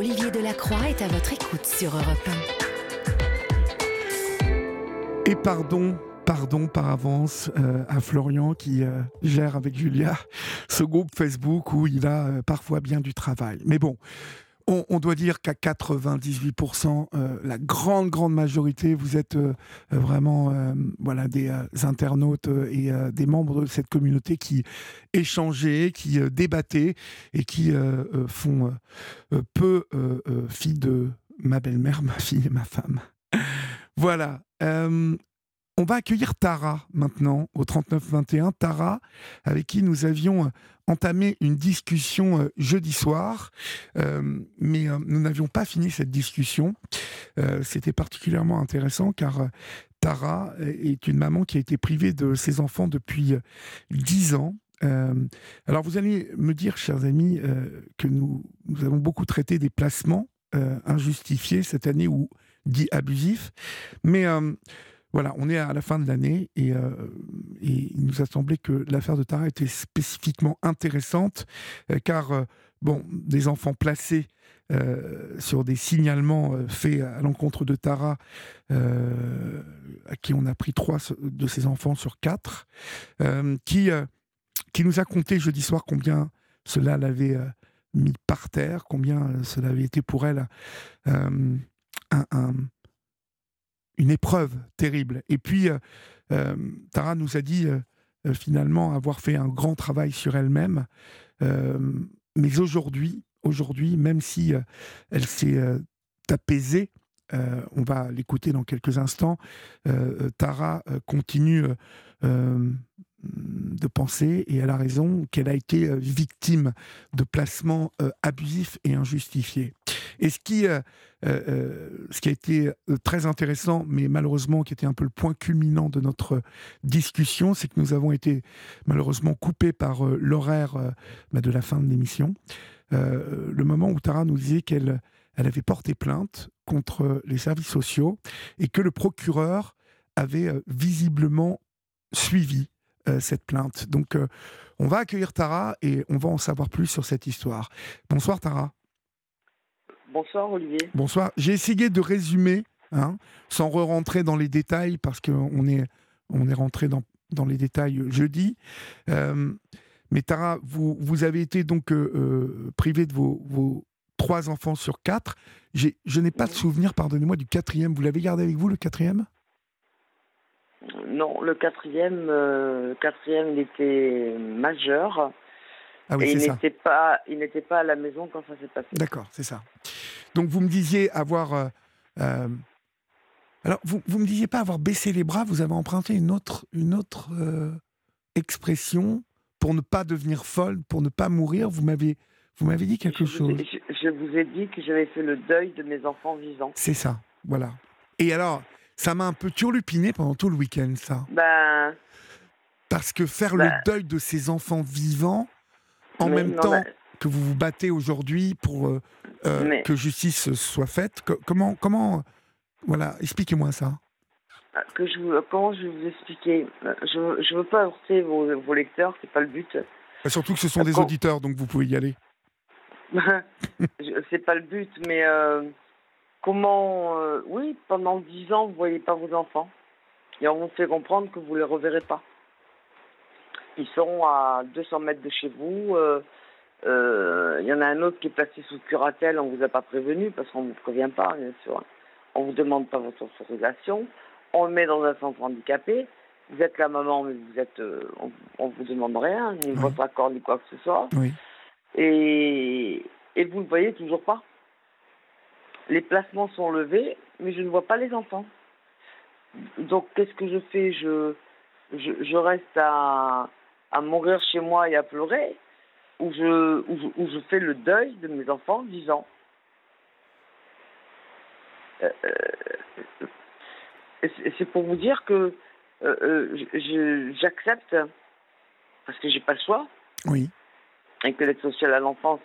[0.00, 2.30] Olivier Delacroix est à votre écoute sur Europe
[5.26, 10.16] Et pardon, pardon par avance euh, à Florian qui euh, gère avec Julia
[10.70, 13.58] ce groupe Facebook où il a euh, parfois bien du travail.
[13.66, 13.98] Mais bon,
[14.70, 17.08] on, doit dire qu'à 98%,
[17.42, 19.36] la grande, grande majorité, vous êtes
[19.90, 20.54] vraiment
[20.98, 21.52] voilà, des
[21.82, 24.62] internautes et des membres de cette communauté qui
[25.12, 26.94] échangeaient, qui débattaient
[27.32, 27.72] et qui
[28.28, 28.72] font
[29.54, 29.84] peu
[30.48, 31.10] fi de
[31.42, 33.00] ma belle-mère, ma fille et ma femme.
[33.96, 34.40] Voilà.
[35.80, 38.52] On va accueillir Tara maintenant au 39-21.
[38.58, 39.00] Tara,
[39.44, 40.48] avec qui nous avions euh,
[40.90, 43.50] entamé une discussion euh, jeudi soir,
[43.96, 46.74] euh, mais nous n'avions pas fini cette discussion.
[47.62, 49.48] C'était particulièrement intéressant car
[50.00, 53.34] Tara est une maman qui a été privée de ses enfants depuis
[53.90, 54.56] 10 ans.
[54.82, 57.40] alors vous allez me dire, chers amis,
[57.96, 60.28] que nous, nous avons beaucoup traité des placements
[60.84, 62.28] injustifiés cette année ou
[62.66, 63.52] dits abusifs,
[64.04, 64.26] mais
[65.12, 66.90] voilà, on est à la fin de l'année et, euh,
[67.60, 71.46] il nous a semblé que l'affaire de Tara était spécifiquement intéressante
[71.90, 72.44] euh, car, euh,
[72.80, 74.28] bon, des enfants placés
[75.40, 78.18] sur des signalements faits à l'encontre de Tara,
[78.70, 82.68] à qui on a pris trois de ses enfants sur quatre,
[83.64, 83.90] qui,
[84.72, 86.30] qui nous a conté jeudi soir combien
[86.64, 87.36] cela l'avait
[87.94, 90.46] mis par terre, combien cela avait été pour elle
[91.04, 91.58] un
[94.00, 95.22] une épreuve terrible.
[95.28, 95.78] Et puis, euh,
[96.32, 96.56] euh,
[96.92, 100.86] Tara nous a dit euh, finalement avoir fait un grand travail sur elle-même.
[102.36, 104.52] mais aujourd'hui, aujourd'hui, même si
[105.10, 105.58] elle s'est
[106.28, 106.90] apaisée,
[107.32, 109.38] on va l'écouter dans quelques instants,
[110.36, 111.64] Tara continue
[112.22, 116.74] de penser, et elle a raison, qu'elle a été victime
[117.16, 117.90] de placements
[118.22, 119.72] abusifs et injustifiés.
[120.20, 120.80] Et ce qui, euh,
[121.26, 122.70] euh, euh, ce qui a été
[123.02, 126.42] très intéressant, mais malheureusement qui était un peu le point culminant de notre
[126.84, 128.42] discussion, c'est que nous avons été
[128.86, 130.76] malheureusement coupés par l'horaire
[131.32, 132.34] bah, de la fin de l'émission.
[132.90, 135.00] le moment où Tara nous disait qu'elle
[135.36, 138.18] elle avait porté plainte contre les services sociaux
[138.58, 139.74] et que le procureur
[140.16, 141.60] avait visiblement
[142.12, 142.68] suivi
[143.20, 143.88] cette plainte.
[143.88, 144.18] Donc,
[144.78, 147.70] on va accueillir Tara et on va en savoir plus sur cette histoire.
[148.10, 148.74] Bonsoir Tara.
[150.12, 150.90] Bonsoir Olivier.
[150.94, 151.30] Bonsoir.
[151.36, 153.16] J'ai essayé de résumer, hein,
[153.48, 155.84] sans re-rentrer dans les détails, parce qu'on est,
[156.30, 158.56] on est rentré dans, dans les détails jeudi.
[159.08, 159.52] Euh,
[160.10, 163.84] mais Tara, vous, vous avez été donc euh, euh privé de vos, vos,
[164.16, 165.34] trois enfants sur quatre.
[165.74, 167.94] Je n'ai pas de souvenir, pardonnez-moi, du quatrième.
[167.94, 169.24] Vous l'avez gardé avec vous, le quatrième?
[171.06, 175.32] Non, le quatrième, euh, quatrième, il était majeur.
[176.10, 178.68] Ah oui, et il n'était pas, il n'était pas à la maison quand ça s'est
[178.68, 178.88] passé.
[178.92, 179.62] D'accord, c'est ça.
[180.34, 181.68] Donc vous me disiez avoir, euh,
[182.18, 182.48] euh,
[183.64, 185.44] alors vous, vous me disiez pas avoir baissé les bras.
[185.44, 187.70] Vous avez emprunté une autre, une autre euh,
[188.34, 189.22] expression
[189.60, 191.70] pour ne pas devenir folle, pour ne pas mourir.
[191.70, 192.16] Vous m'avez,
[192.58, 193.56] vous m'avez dit quelque chose.
[193.56, 196.72] je, vous ai dit que j'avais fait le deuil de mes enfants vivants.
[196.74, 197.70] C'est ça, voilà.
[198.18, 198.62] Et alors,
[198.96, 201.24] ça m'a un peu turlupiné pendant tout le week-end, ça.
[201.30, 201.94] Ben.
[202.88, 205.46] Parce que faire le ben deuil de ces enfants vivants,
[206.20, 206.82] en même temps
[207.20, 209.00] que vous vous battez aujourd'hui pour euh,
[209.46, 212.22] euh, que justice soit faite, comment, comment,
[212.86, 213.92] voilà, expliquez-moi ça.
[214.74, 216.66] Ah, que je, comment je vais vous expliquer?
[216.82, 219.68] Je ne veux pas heurter vos, vos lecteurs, c'est pas le but.
[220.24, 222.14] Bah, surtout que ce sont des auditeurs, donc vous pouvez y aller.
[224.30, 225.64] c'est pas le but, mais euh,
[226.42, 227.16] comment
[227.46, 229.68] Oui, pendant dix ans, vous voyez pas vos enfants,
[230.40, 232.22] et on vous fait comprendre que vous les reverrez pas.
[233.80, 235.86] Ils sont à 200 mètres de chez vous.
[235.88, 236.20] Il euh,
[236.86, 239.68] euh, y en a un autre qui est placé sous curatelle, on ne vous a
[239.68, 241.82] pas prévenu parce qu'on ne vous prévient pas, bien sûr.
[242.34, 244.06] On ne vous demande pas votre autorisation.
[244.52, 246.06] On le met dans un centre handicapé.
[246.50, 248.02] Vous êtes la maman, mais vous êtes, euh,
[248.58, 251.08] on ne vous demande rien, ni votre accord, ni quoi que ce soit.
[251.16, 251.32] Oui.
[251.94, 253.02] Et,
[253.36, 254.42] et vous ne voyez toujours pas.
[255.88, 258.44] Les placements sont levés, mais je ne vois pas les enfants.
[259.78, 260.92] Donc, qu'est-ce que je fais?
[260.92, 261.34] Je,
[261.92, 263.48] je, je reste à,
[263.92, 265.56] à mourir chez moi et à pleurer,
[266.18, 269.26] où je, où je, fais le deuil de mes enfants vivants.
[272.02, 272.30] Euh, euh
[274.58, 275.54] c'est pour vous dire que
[276.02, 276.56] euh
[277.40, 277.96] j'accepte,
[279.06, 279.86] parce que j'ai pas le choix,
[280.26, 280.50] oui.
[281.24, 282.40] et que l'aide sociale à l'enfance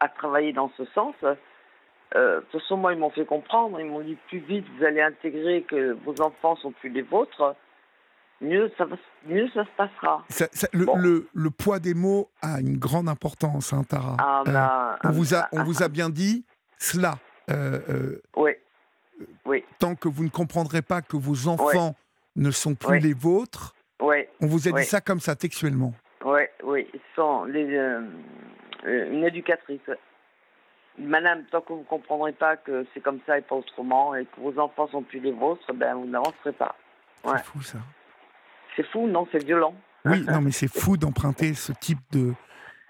[0.00, 1.14] a travaillé dans ce sens.
[2.14, 4.84] Euh, de toute façon, moi, ils m'ont fait comprendre, ils m'ont dit plus vite vous
[4.84, 7.54] allez intégrer que vos enfants sont plus les vôtres,
[8.40, 8.86] mieux ça,
[9.26, 10.24] mieux ça se passera.
[10.72, 14.16] le, le, poids des mots a une grande importance, hein, Tara.
[14.18, 16.44] Ah, euh, bah, on, vous a, on vous a bien dit,
[16.78, 17.18] cela.
[18.36, 18.52] oui.
[19.44, 19.64] Oui.
[19.80, 21.96] Tant que vous ne comprendrez pas que vos enfants
[22.36, 25.92] ne sont plus les vôtres, on vous a dit ça comme ça textuellement.
[26.24, 26.88] Oui, oui.
[27.16, 27.64] Sans les,
[28.86, 29.80] une éducatrice.
[30.98, 34.24] Madame, tant que vous ne comprendrez pas que c'est comme ça et pas autrement, et
[34.26, 36.74] que vos enfants sont plus les vôtres, ben vous n'avancerez pas.
[37.24, 37.78] C'est fou ça.
[38.78, 39.74] C'est fou, non C'est violent.
[40.04, 42.32] Oui, non, mais c'est fou d'emprunter ce type de,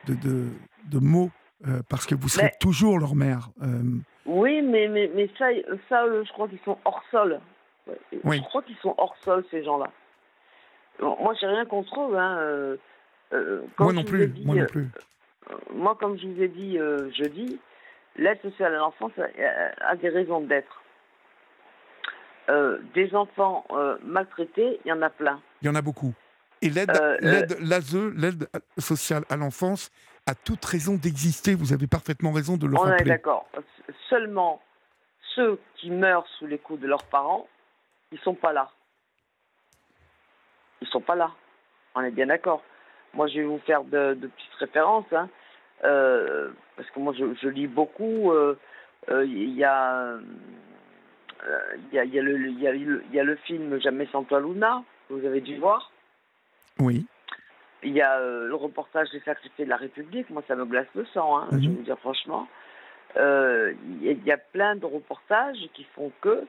[0.06, 0.50] de,
[0.84, 1.30] de, mots
[1.66, 3.48] euh, parce que vous serez toujours leur mère.
[3.62, 3.82] Euh.
[4.26, 5.46] Oui, mais, mais, mais ça,
[5.88, 7.40] ça je crois qu'ils sont hors sol.
[8.12, 9.90] Je crois qu'ils sont hors sol, ces gens-là.
[11.00, 12.18] Moi, j'ai rien contre eux.
[12.18, 12.36] Hein.
[13.32, 14.90] Euh, moi, non plus, moi non plus.
[15.72, 16.78] Moi, comme je vous ai dit
[17.16, 17.58] jeudi,
[18.16, 19.12] l'aide sociale à l'enfance
[19.80, 20.82] a, des raisons d'être.
[22.94, 23.64] des enfants
[24.04, 25.40] maltraités, il y en a plein.
[25.62, 26.14] Il y en a beaucoup.
[26.62, 29.90] Et l'aide, euh, l'aide, l'ASE, l'aide sociale à l'enfance,
[30.26, 31.54] a toute raison d'exister.
[31.54, 33.02] Vous avez parfaitement raison de le On rappeler.
[33.02, 33.48] est d'accord.
[34.08, 34.60] Seulement,
[35.34, 37.46] ceux qui meurent sous les coups de leurs parents,
[38.12, 38.70] ils sont pas là.
[40.80, 41.30] Ils sont pas là.
[41.94, 42.62] On est bien d'accord.
[43.14, 45.28] Moi, je vais vous faire de, petites références, hein.
[45.84, 48.32] euh, parce que moi, je, lis beaucoup.
[49.10, 50.18] Il y, a,
[51.76, 55.24] il y, a, y, a le, y, a le film Jamais sans toi, Luna, vous
[55.24, 55.90] avez dû voir.
[56.80, 57.06] Oui.
[57.82, 60.28] Il y a euh, le reportage des sacrifiés de la République.
[60.30, 61.76] Moi, ça me glace le sang, hein, je vais mhm.
[61.76, 62.48] vous dire franchement.
[63.16, 63.72] Euh,
[64.02, 66.44] il y, a plein de reportages qui font que.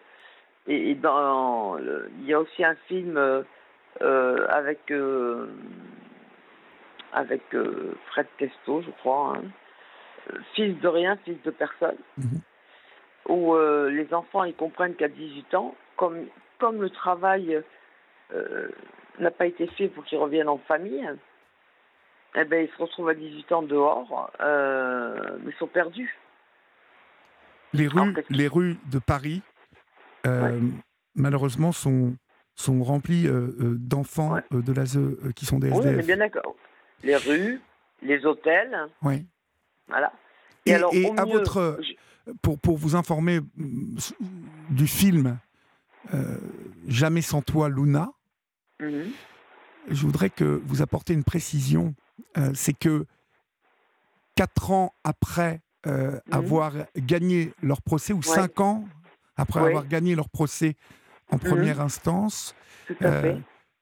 [0.68, 4.92] Et, dans, il y a aussi un film euh, avec
[7.14, 7.42] avec
[8.08, 10.34] Fred Testo, je crois, hein.
[10.54, 12.42] fils de rien, fils de personne, mhm.
[13.30, 13.56] où
[13.88, 16.26] les enfants ils comprennent qu'à 18 ans, comme
[16.60, 17.64] comme le travail
[19.20, 21.08] n'a pas été fait pour qu'ils reviennent en famille,
[22.36, 26.16] eh ben, ils se retrouvent à 18 ans dehors, euh, mais sont perdus.
[27.74, 29.42] Les rues, les rues de Paris,
[30.26, 30.60] euh,
[31.16, 32.16] malheureusement, sont,
[32.56, 35.00] sont remplies euh, d'enfants de l'ASE
[35.36, 35.98] qui sont des SDF.
[35.98, 36.56] Oui, bien d'accord.
[37.04, 37.62] Les rues,
[38.02, 38.76] les hôtels.
[39.04, 39.26] Oui.
[39.88, 40.12] Voilà.
[40.66, 41.80] Et, alors, à votre.
[42.44, 43.98] Pour, pour vous informer mm,
[44.70, 45.40] du film
[46.88, 48.12] Jamais sans toi, Luna,
[48.80, 49.12] Mhm.
[49.90, 51.96] Je voudrais que vous apportiez une précision.
[52.38, 53.06] Euh, c'est que
[54.36, 56.20] quatre ans après euh, mhm.
[56.32, 58.86] avoir gagné leur procès, ou cinq ans
[59.38, 60.76] après avoir gagné leur procès
[61.32, 61.42] en mhm.
[61.42, 62.56] première instance,
[63.02, 63.38] euh,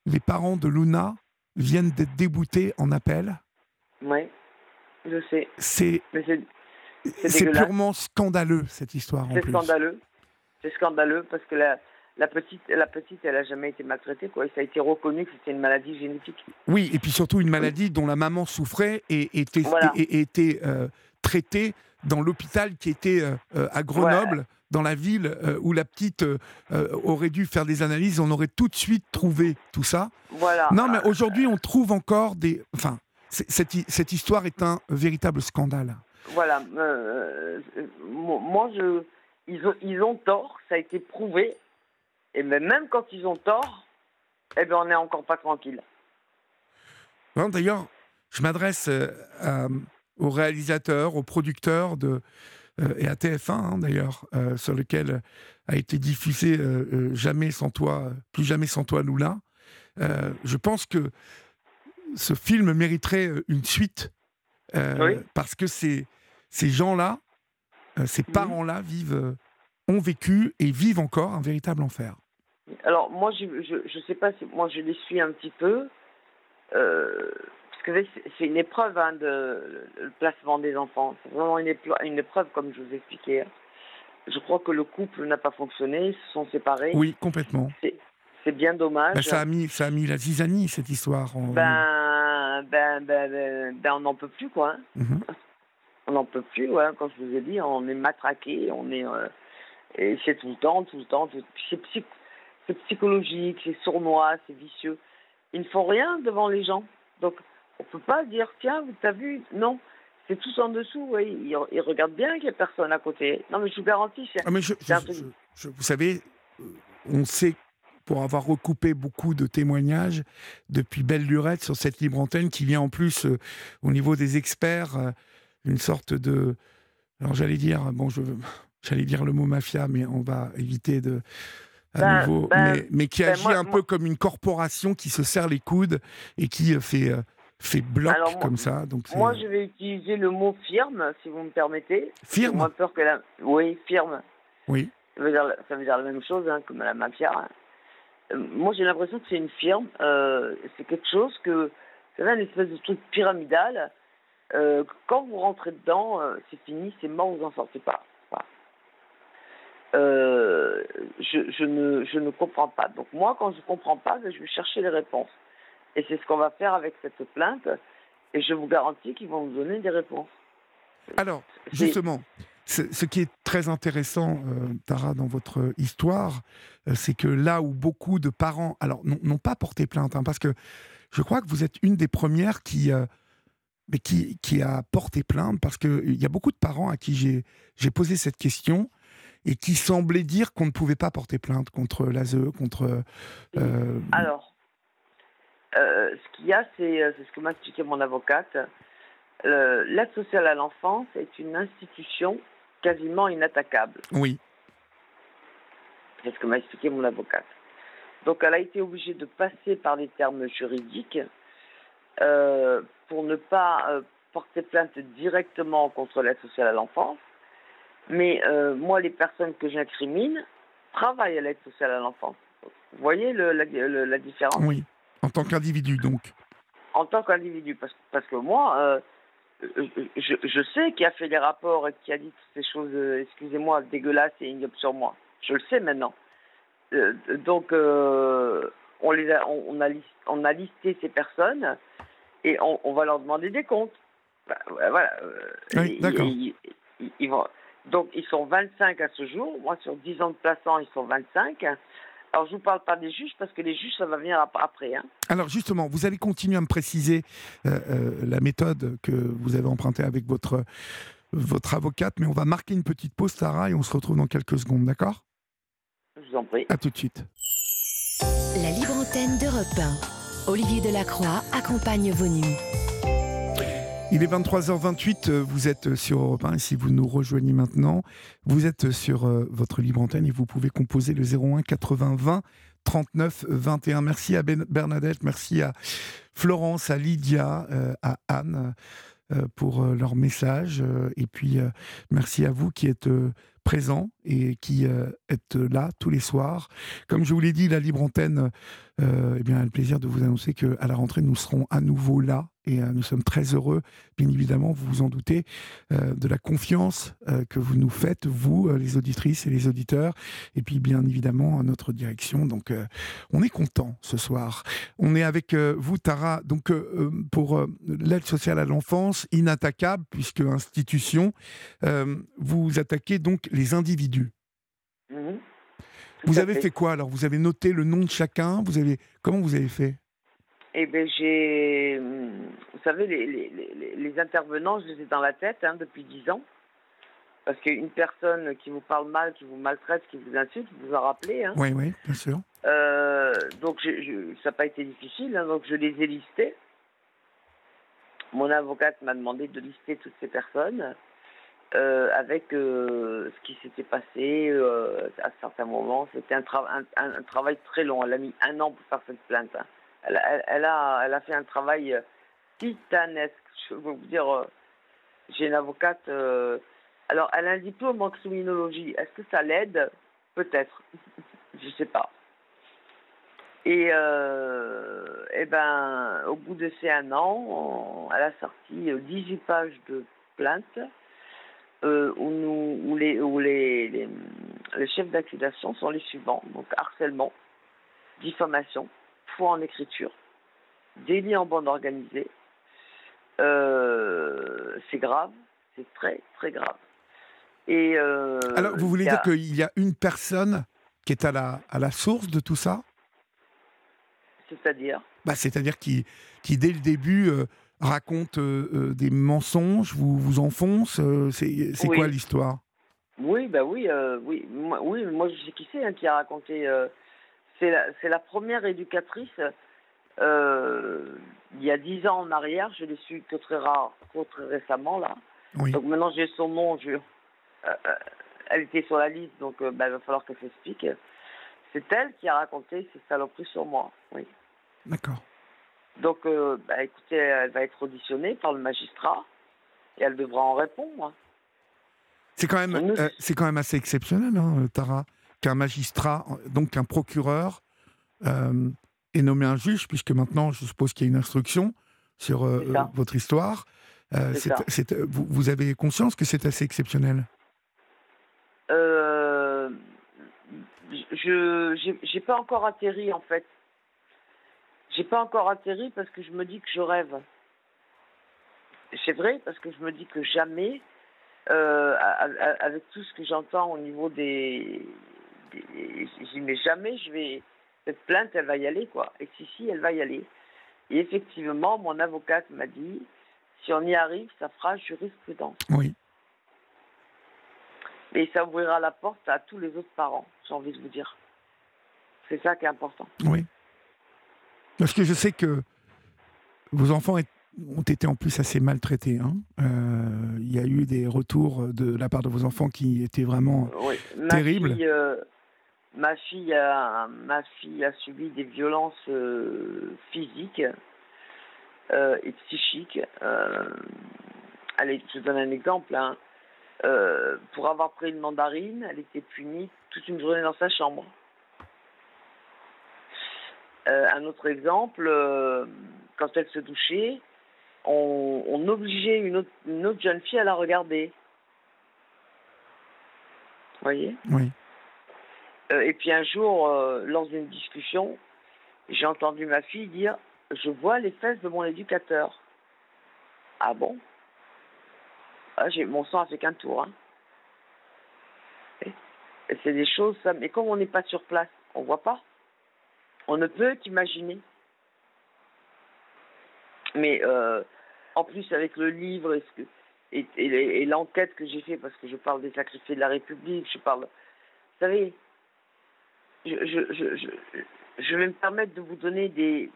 [0.06, 1.16] les parents de Luna
[1.56, 3.40] viennent d'être déboutés en appel.
[4.02, 4.28] Oui,
[5.06, 5.48] je sais.
[5.58, 6.02] C'est
[7.26, 9.28] c'est purement scandaleux cette histoire.
[9.34, 10.00] C'est scandaleux.
[10.62, 11.80] C'est scandaleux parce que la,
[12.18, 14.46] la petite, la petite, elle a jamais été maltraitée, quoi.
[14.56, 16.44] ça a été reconnu que c'était une maladie génétique.
[16.68, 19.64] Oui, et puis surtout une maladie dont la maman souffrait et était,
[19.96, 20.88] était euh,
[21.22, 21.74] traitée
[22.04, 24.46] dans l'hôpital qui était euh, euh, à Grenoble.
[24.70, 26.26] Dans la ville où la petite
[26.72, 30.10] aurait dû faire des analyses, on aurait tout de suite trouvé tout ça.
[30.30, 30.68] Voilà.
[30.74, 32.62] Non, mais aujourd'hui, on trouve encore des.
[32.76, 33.00] Enfin,
[33.30, 35.96] cette, cette histoire est un véritable scandale.
[36.34, 36.62] Voilà.
[38.10, 39.04] moi, je,
[39.48, 40.58] ils ont, ils ont tort.
[40.68, 41.56] Ça a été prouvé.
[42.38, 43.84] Et même quand ils ont tort,
[44.58, 45.82] eh ben, on n'est encore pas tranquille.
[47.36, 47.88] D'ailleurs,
[48.30, 49.70] je m'adresse euh,
[50.18, 52.22] aux réalisateurs, aux producteurs de,
[52.80, 55.24] euh, et à TF1 hein, d'ailleurs, euh, sur lequel
[55.68, 56.60] a été diffusé
[57.14, 59.40] Jamais sans toi, plus jamais sans toi, Lula.
[59.98, 61.10] je pense que
[62.16, 64.14] ce film mériterait une suite
[65.34, 66.06] parce que ces,
[66.52, 67.20] ces gens-là,
[68.06, 69.36] ces parents-là vivent,
[69.88, 72.16] ont vécu et vivent encore un véritable enfer.
[72.84, 75.88] Alors, moi, je ne sais pas si moi je les suis un petit peu.
[76.76, 77.32] Euh,
[77.72, 78.06] parce que
[78.38, 81.16] c'est une épreuve, hein, de, le placement des enfants.
[81.24, 83.46] C'est vraiment une épreuve, une épreuve, comme je vous expliquais.
[84.28, 86.92] Je crois que le couple n'a pas fonctionné, ils se sont séparés.
[86.94, 87.70] Oui, complètement.
[88.44, 89.16] C'est bien dommage.
[89.16, 91.32] Ben, ça, a mis, ça a mis la zizanie, cette histoire.
[91.36, 94.72] Ben, ben, ben, ben, ben, on n'en peut plus, quoi.
[94.72, 94.80] Hein.
[94.96, 95.20] Mhm.
[96.08, 96.86] On n'en peut plus, ouais.
[96.98, 99.06] Comme je vous ai dit, on est matraqué, on est.
[99.06, 99.28] Euh,
[99.98, 101.30] et c'est tout le temps, tout le temps.
[101.70, 101.82] C'est
[102.68, 104.98] c'est psychologique, c'est sournois, c'est vicieux.
[105.54, 106.84] Ils ne font rien devant les gens.
[107.22, 107.36] Donc,
[107.80, 109.42] on ne peut pas dire, tiens, vous t'as vu?
[109.54, 109.80] Non,
[110.28, 111.08] c'est tous en dessous.
[111.12, 111.56] Oui.
[111.72, 113.46] Ils, regardent bien qu'il n'y a personne à côté.
[113.52, 116.22] Non, mais je vous garantis, c'est ah, Vous savez,
[117.10, 117.56] on sait,
[118.06, 120.24] pour avoir recoupé beaucoup de témoignages
[120.70, 123.38] depuis belle lurette sur cette libre antenne, qui vient en plus, euh,
[123.82, 125.12] au niveau des experts, euh,
[125.66, 126.56] une sorte de...
[127.20, 128.22] Alors j'allais dire, bon, je,
[128.82, 131.22] j'allais dire le mot mafia, mais on va éviter de
[132.04, 135.48] à nouveau, ben, mais, qui ben, agit un peu comme une corporation qui se serre
[135.48, 136.00] les coudes
[136.38, 137.22] et qui euh, fait, euh,
[137.60, 138.86] fait bloc Alors, moi- comme ça.
[138.86, 142.12] Donc Moi, je vais utiliser le mot firme, si vous me permettez.
[142.26, 143.20] Firme moins peur que la.
[143.42, 144.22] Oui, firme.
[144.68, 144.90] Oui.
[145.16, 147.32] Ça veut dire, ça veut dire la même chose, hein, comme la mafia.
[147.36, 147.48] hein.
[148.34, 149.88] Euh, moi, j'ai l'impression que c'est une firme.
[150.02, 151.72] euh, c'est quelque chose que.
[152.16, 153.92] C'est un espèce de truc pyramidal.
[154.54, 158.04] euh, quand vous rentrez dedans, euh, c'est fini, c'est mort, vous n'en sortez pas.
[159.96, 160.84] Euh,
[161.20, 162.90] je, je, ne, je ne comprends pas.
[162.90, 165.30] Donc, moi, quand je ne comprends pas, je vais chercher les réponses.
[165.96, 167.68] Et c'est ce qu'on va faire avec cette plainte.
[168.34, 170.28] Et je vous garantis qu'ils vont nous donner des réponses.
[171.16, 171.42] Alors,
[171.72, 172.20] justement,
[172.66, 176.42] ce, qui est très intéressant, euh, Tara, dans votre histoire,
[176.88, 180.40] euh, c'est que là où beaucoup de parents, alors n'ont pas porté plainte, hein, parce
[180.40, 180.54] que
[181.14, 183.06] je crois que vous êtes une des premières qui, euh,
[183.88, 187.16] mais qui, qui a porté plainte, parce qu'il y a beaucoup de parents à qui
[187.16, 187.44] j'ai
[187.78, 188.90] j'ai posé cette question
[189.48, 193.04] et qui semblaient dire qu'on ne pouvait pas porter plainte contre l'ASE, contre...
[193.58, 194.54] euh, Alors,
[195.78, 198.56] euh, ce qu'il y a, c'est euh, c'est ce que m'a expliqué mon avocate.
[199.44, 202.40] L'aide sociale à l'enfance est une institution
[202.82, 204.02] quasiment inattaquable.
[204.12, 204.38] oui,
[206.24, 207.46] C'est ce que m'a expliqué mon avocate.
[208.26, 211.20] Donc, elle a été obligée de passer par des termes juridiques
[212.22, 214.02] euh, pour ne pas euh,
[214.34, 217.18] porter plainte directement contre l'aide sociale à l'enfance.
[218.10, 220.44] Mais euh, moi, les personnes que j'incrimine
[220.94, 222.36] travaillent à l'aide sociale à l'enfance.
[222.64, 224.62] Vous voyez le- la, le- la différence?
[224.62, 224.84] Oui,
[225.22, 226.22] en tant qu'individu, donc.
[226.94, 227.76] en tant qu'individu.
[227.76, 229.00] Parce, parce que moi, euh,
[230.16, 232.90] je, je sais qui a fait les rapports et qui a dit toutes ces choses,
[232.94, 235.16] euh, excusez-moi, dégueulasses et ignobles sur moi.
[235.42, 236.14] Je le sais maintenant.
[237.46, 241.78] Donc, on, les a, on, on a lis- on a listé ces personnes
[242.44, 243.92] et on, va leur demander des comptes.
[244.48, 245.12] Bah, voilà.
[245.76, 246.26] Oui, d'accord.
[247.20, 247.48] ils vont-
[247.92, 249.58] donc, ils sont 25 à ce jour.
[249.62, 251.64] Moi, sur 10 ans de plaçant, ils sont 25.
[252.34, 254.40] Alors, je ne vous parle pas des juges parce que les juges, ça va venir
[254.40, 254.94] ap- après.
[254.96, 255.04] Hein.
[255.30, 257.24] Alors justement, vous allez continuer à me préciser
[257.66, 260.64] euh, euh, la méthode que vous avez empruntée avec votre,
[261.32, 264.28] votre avocate, mais on va marquer une petite pause, Sarah, et on se retrouve dans
[264.28, 265.24] quelques secondes, d'accord?
[266.18, 266.66] Je vous en prie.
[266.70, 267.24] À tout de suite.
[268.62, 269.66] La libre antenne d'Europe
[270.48, 270.52] 1.
[270.52, 272.56] Olivier Delacroix accompagne vos nuits.
[274.10, 278.04] Il est 23h28, euh, vous êtes sur Europe 1 et si vous nous rejoignez maintenant,
[278.46, 282.42] vous êtes sur euh, votre libre antenne et vous pouvez composer le 01 80 20
[282.86, 284.02] 39 21.
[284.02, 285.74] Merci à Ben- Bernadette, merci à
[286.34, 288.74] Florence, à Lydia, euh, à Anne
[289.34, 291.70] euh, pour euh, leur message euh, et puis euh,
[292.10, 293.34] merci à vous qui êtes euh,
[293.66, 296.70] présents et qui euh, êtes là tous les soirs.
[297.10, 298.52] Comme je vous l'ai dit, la libre antenne
[299.02, 301.82] euh, eh bien, a le plaisir de vous annoncer qu'à la rentrée, nous serons à
[301.82, 303.82] nouveau là et euh, nous sommes très heureux,
[304.18, 305.46] bien évidemment, vous vous en doutez,
[305.94, 309.68] euh, de la confiance euh, que vous nous faites, vous, euh, les auditrices et les
[309.68, 310.14] auditeurs,
[310.56, 312.46] et puis bien évidemment à notre direction.
[312.46, 312.74] Donc,
[313.32, 314.64] on est content ce soir.
[315.00, 316.72] On est avec vous, Tara, donc
[317.32, 321.34] pour l'aide sociale à l'enfance, inattaquable, puisque institution,
[322.38, 324.32] vous attaquez donc les individus.
[325.10, 325.18] Tout
[326.26, 327.10] Vous avez fait quoi alors?
[327.10, 328.62] Vous avez noté le nom de chacun?
[328.64, 329.98] Vous avez comment vous avez fait?
[330.74, 331.98] Eh bien, j'ai.
[332.00, 332.32] hum,
[332.74, 336.04] Vous savez, les, les, les, les intervenants, je les ai dans la tête hein, depuis
[336.04, 336.42] dix ans.
[337.46, 340.94] Parce qu'une personne qui vous parle mal, qui vous maltraite, qui vous insulte, vous vous
[340.94, 341.46] en rappelez.
[341.46, 341.54] Hein.
[341.56, 342.40] Oui, oui, bien sûr.
[342.66, 345.36] Euh, donc, je, je- ça n'a pas été difficile.
[345.38, 346.56] hein, donc, je les ai listés.
[348.34, 350.94] Mon avocate m'a demandé de lister toutes ces personnes
[351.76, 354.52] euh, avec euh, ce qui s'était passé
[355.24, 356.10] à certains moments.
[356.14, 358.04] C'était un, tra- un, un- un travail très long.
[358.04, 359.56] Elle a mis un an pour faire cette plainte.
[360.08, 362.02] Elle, a, fait un travail euh,
[362.60, 363.34] titanesque.
[363.70, 364.46] Je veux vous dire, euh,
[365.30, 366.02] j'ai une avocate.
[366.08, 366.58] euh,
[367.10, 368.94] alors, elle a un diplôme en criminologie.
[368.98, 369.92] Est-ce que ça l'aide?
[370.36, 370.84] Peut-être.
[371.62, 372.10] Je sais pas.
[373.66, 379.78] Et, eh ben, au bout de ces un an, elle a sorti euh, 18 pages
[379.90, 380.06] de
[380.38, 380.80] plaintes
[381.84, 383.20] euh, où, les,
[383.90, 386.44] les chefs d'accusation sont les suivants.
[386.54, 387.34] Donc, harcèlement,
[388.22, 388.88] diffamation,
[389.38, 390.12] faux en écriture,
[391.08, 392.28] délit en bande organisée.
[393.40, 395.32] Euh, c'est grave,
[395.76, 396.76] c'est très, très grave.
[397.68, 400.64] Et, euh, Alors, vous voulez a- dire qu'il y a une personne
[401.06, 402.82] qui est à la, à la source de tout ça?
[404.50, 405.02] C'est-à-dire?
[405.26, 406.06] Bah, C'est-à-dire qui,
[406.42, 407.46] qui, dès le début, euh,
[407.82, 411.00] raconte des mensonges, vous, vous enfonce
[411.32, 411.96] C'est Oui.
[411.98, 412.60] quoi l'histoire?
[413.20, 413.88] Oui, bah oui,
[414.24, 416.68] oui, moi, oui, moi je sais qui c'est hein, qui a raconté.
[417.60, 419.30] C'est la, première éducatrice.
[420.20, 421.16] euh,
[421.56, 423.94] il y a dix ans en arrière, je l'ai su que très rare,
[424.32, 425.16] très récemment là.
[425.56, 425.72] Oui.
[425.72, 427.00] Donc maintenant j'ai son nom, je,
[427.68, 427.96] euh, euh,
[428.50, 430.86] elle était sur la liste, donc euh, bah, il va falloir qu'elle s'explique.
[431.74, 433.92] C'est elle qui a raconté ces saloperies sur moi.
[434.12, 434.26] Oui.
[434.86, 435.22] D'accord.
[435.98, 436.20] Donc,
[436.68, 439.26] bah, écoutez, elle va être auditionnée par le magistrat
[439.98, 441.12] et elle devra en répondre.
[442.36, 445.06] C'est quand, même, c'est quand même assez exceptionnel, hein, Tara,
[445.42, 447.62] qu'un magistrat, donc un procureur,
[448.26, 448.70] euh,
[449.14, 451.74] ait nommé un juge, puisque maintenant, je suppose qu'il y a une instruction
[452.18, 452.46] sur
[452.94, 453.66] votre histoire.
[454.12, 457.26] vous, vous, avez conscience que c'est assez exceptionnel?
[461.12, 463.46] Je n'ai pas encore atterri, en fait.
[464.96, 467.16] J'ai pas encore atterri parce que je me dis que je rêve.
[469.06, 470.82] C'est vrai parce que je me dis que jamais,
[471.50, 471.96] euh,
[472.60, 474.82] avec tout ce que j'entends au niveau des,
[475.52, 477.44] des dis mais jamais je vais
[477.86, 479.14] cette plainte, elle va y aller quoi.
[479.20, 480.26] Et si si, elle va y aller.
[480.90, 483.02] Et effectivement, mon avocate m'a dit,
[483.64, 485.58] si on y arrive, ça fera jurisprudence.
[485.70, 485.94] Oui.
[488.16, 491.16] Et ça ouvrira la porte à tous les autres parents, j'ai envie de vous dire.
[492.30, 493.08] C'est ça qui est important.
[493.26, 493.46] Oui.
[494.78, 495.62] Parce que je sais que
[496.72, 499.20] vos enfants ont été en plus assez maltraités.
[499.20, 499.36] Hein.
[499.60, 503.24] Euh, il y a eu des retours de la part de vos enfants qui étaient
[503.24, 503.70] vraiment
[504.30, 504.76] terribles.
[504.80, 505.18] Euh,
[505.98, 510.64] ma, fille, a, ma fille a subi des violences euh, physiques
[511.92, 513.00] et psychiques.
[514.78, 515.96] allez, je donne un exemple.
[515.96, 516.18] Hein.
[517.54, 521.06] pour avoir pris une mandarine, elle était punie toute une journée dans sa chambre.
[523.88, 525.66] Euh, un autre exemple, euh,
[526.18, 527.22] quand elle se douchait,
[527.86, 531.14] on, obligeait une autre, jeune fille à la regarder.
[533.76, 534.16] Vous voyez?
[534.30, 534.52] Oui.
[535.72, 536.68] Euh, et puis un jour,
[537.06, 538.18] lors d'une discussion,
[538.90, 540.18] j'ai entendu ma fille dire
[540.52, 542.40] Je vois les fesses de mon éducateur.
[543.60, 543.98] Ah bon?
[545.58, 546.84] Ah, Mon sang a fait qu'un tour.
[546.84, 546.92] Hein.
[549.64, 552.22] c'est des choses, ça, mais comme on n'est pas sur place, on voit pas.
[553.28, 554.40] On ne peut qu'imaginer.
[556.96, 557.64] Mais euh,
[558.16, 559.40] en plus, avec le livre
[560.12, 563.68] et, et, l'enquête que j'ai fait, parce que je parle des sacrifiés de la République,
[563.72, 564.02] je parle.
[564.02, 565.14] Vous savez,
[566.48, 569.70] je, vais me permettre de vous donner des,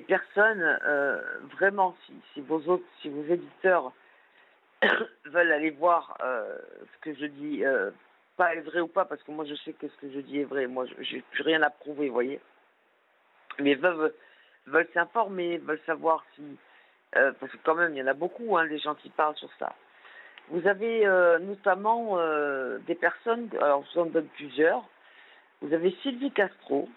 [0.00, 1.20] personnes, euh,
[1.56, 1.96] vraiment,
[2.34, 3.92] si, vos autres, si vos éditeurs
[5.26, 6.58] veulent aller voir euh,
[6.94, 7.62] ce que je dis,
[8.36, 10.40] pas est vrai ou pas, parce que moi je sais que ce que je dis
[10.40, 10.66] est vrai.
[10.66, 12.40] Moi, je n'ai rien à prouver, vous voyez
[13.60, 14.12] mais veulent,
[14.66, 16.42] veulent s'informer, veulent savoir si...
[17.16, 19.36] Euh, parce que quand même, il y en a beaucoup, hein, des gens qui parlent
[19.36, 19.74] sur ça.
[20.50, 24.84] Vous avez euh, notamment euh, des personnes, alors je vous en donne plusieurs.
[25.60, 26.88] Vous avez Sylvie Castro,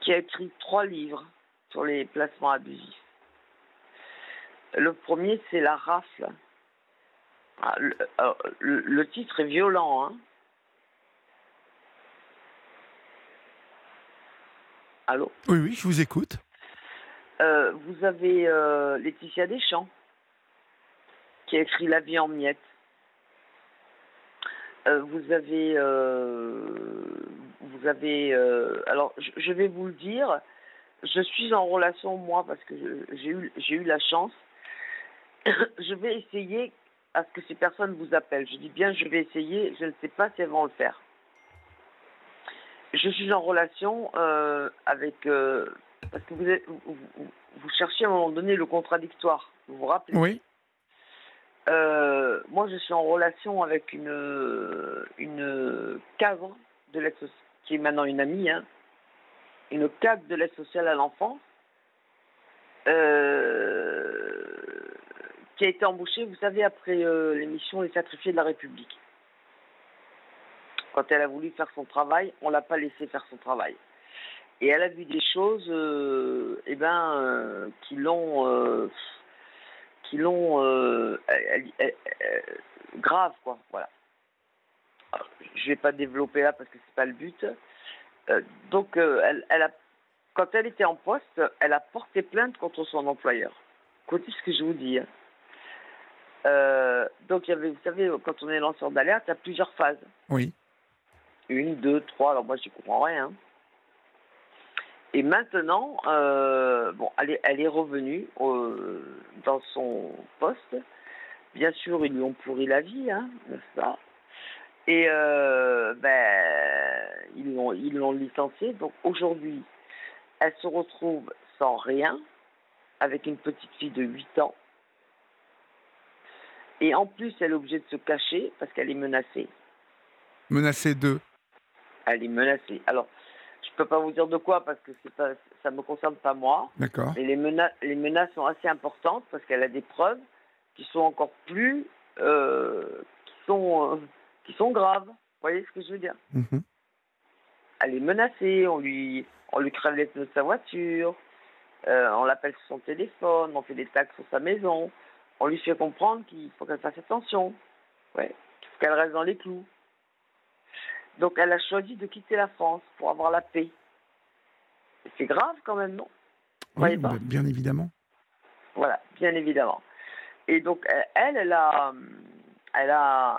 [0.00, 1.24] qui a écrit trois livres
[1.70, 3.02] sur les placements abusifs.
[4.74, 6.28] Le premier, c'est La rafle.
[7.60, 10.16] Ah, le, le, titre est violent, hein.
[15.06, 15.30] Allô?
[15.48, 16.38] Oui, oui, je vous écoute.
[17.40, 19.88] Euh, vous avez euh, Laetitia Deschamps,
[21.46, 22.58] qui a écrit La vie en miettes.
[24.86, 25.74] Euh, vous avez.
[27.60, 28.34] vous avez.
[28.86, 30.40] alors, je, vais vous le dire.
[31.02, 32.74] Je suis en relation, moi, parce que
[33.12, 34.32] j'ai eu, eu la chance.
[35.46, 36.72] je vais essayer
[37.14, 38.48] à ce que ces personnes vous appellent.
[38.48, 39.74] Je dis bien, je vais essayer.
[39.78, 41.00] Je ne sais pas si elles vont le faire.
[42.94, 45.26] Je suis en relation euh, avec.
[45.26, 45.66] Euh,
[46.10, 46.44] parce que vous,
[46.84, 49.50] vous, cherchez à un moment donné le contradictoire.
[49.68, 50.18] Vous vous rappelez?
[50.18, 50.40] Oui.
[51.68, 56.56] Euh, moi, je suis en relation avec une, une cadre
[56.92, 58.64] de l'aide sociale, qui est maintenant une amie, hein,
[59.70, 61.38] une cadre de l'aide sociale à l'enfance,
[65.56, 68.98] qui a été embauchée, vous savez, après l'émission Les Sacrifiés de la République.
[70.94, 73.76] Quand elle a voulu faire son travail, on l'a pas laissé faire son travail.
[74.60, 78.88] Et elle a vu des choses, euh, eh ben, euh, qui l'ont, euh,
[80.12, 80.60] qui l'ont
[82.96, 83.58] grave, quoi.
[83.70, 83.88] Voilà.
[85.54, 87.46] je vais pas développer là parce que c'est pas le but.
[88.70, 89.70] donc, elle, elle a,
[90.34, 93.52] quand elle était en poste, elle a porté plainte contre son employeur.
[94.06, 94.98] Écoutez ce que je vous dis.
[94.98, 95.06] Hein?
[97.28, 99.72] donc, il y avait, vous savez, quand on est lanceur d'alerte, il y a plusieurs
[99.72, 100.04] phases.
[100.28, 100.52] Oui
[101.48, 103.32] une, deux, trois, alors moi je comprends rien.
[105.14, 109.02] Et maintenant, euh, bon, elle est, elle est revenue euh,
[109.44, 110.76] dans son poste.
[111.54, 113.98] Bien sûr, ils lui ont pourri la vie, hein, n'est-ce pas?
[114.86, 118.72] Et euh, ben, ils l'ont, ils l'ont licenciée.
[118.74, 119.62] Donc aujourd'hui,
[120.40, 122.18] elle se retrouve sans rien,
[123.00, 124.54] avec une petite fille de 8 ans.
[126.80, 129.48] Et en plus, elle est obligée de se cacher parce qu'elle est menacée.
[130.50, 131.20] Menacée de?
[132.06, 132.80] Elle est menacée.
[132.86, 133.06] Alors,
[133.82, 135.30] peux pas vous dire de quoi parce que c'est pas,
[135.62, 136.70] ça me concerne pas moi.
[136.76, 137.12] D'accord.
[137.16, 140.20] Mais les menaces, les menaces sont assez importantes parce qu'elle a des preuves
[140.76, 141.86] qui sont encore plus,
[142.18, 143.96] euh, qui sont, euh,
[144.44, 145.06] qui sont graves.
[145.06, 146.14] Vous voyez ce que je veux dire?
[146.32, 146.62] Mhm.
[147.84, 151.16] Elle est menacée, on lui, on lui crève les pneus de sa voiture,
[151.88, 154.90] euh, on l'appelle sur son téléphone, on fait des taxes sur sa maison,
[155.40, 157.52] on lui fait comprendre qu'il faut qu'elle fasse attention,
[158.14, 158.32] ouais,
[158.78, 159.64] qu'elle reste dans les clous.
[161.18, 163.68] Donc elle a choisi de quitter la France pour avoir la paix.
[165.18, 166.08] C'est grave quand même, non?
[166.76, 167.90] Oui, bah, bien évidemment.
[168.74, 169.82] Voilà, bien évidemment.
[170.48, 171.92] Et donc elle, elle a,
[172.74, 173.36] elle a,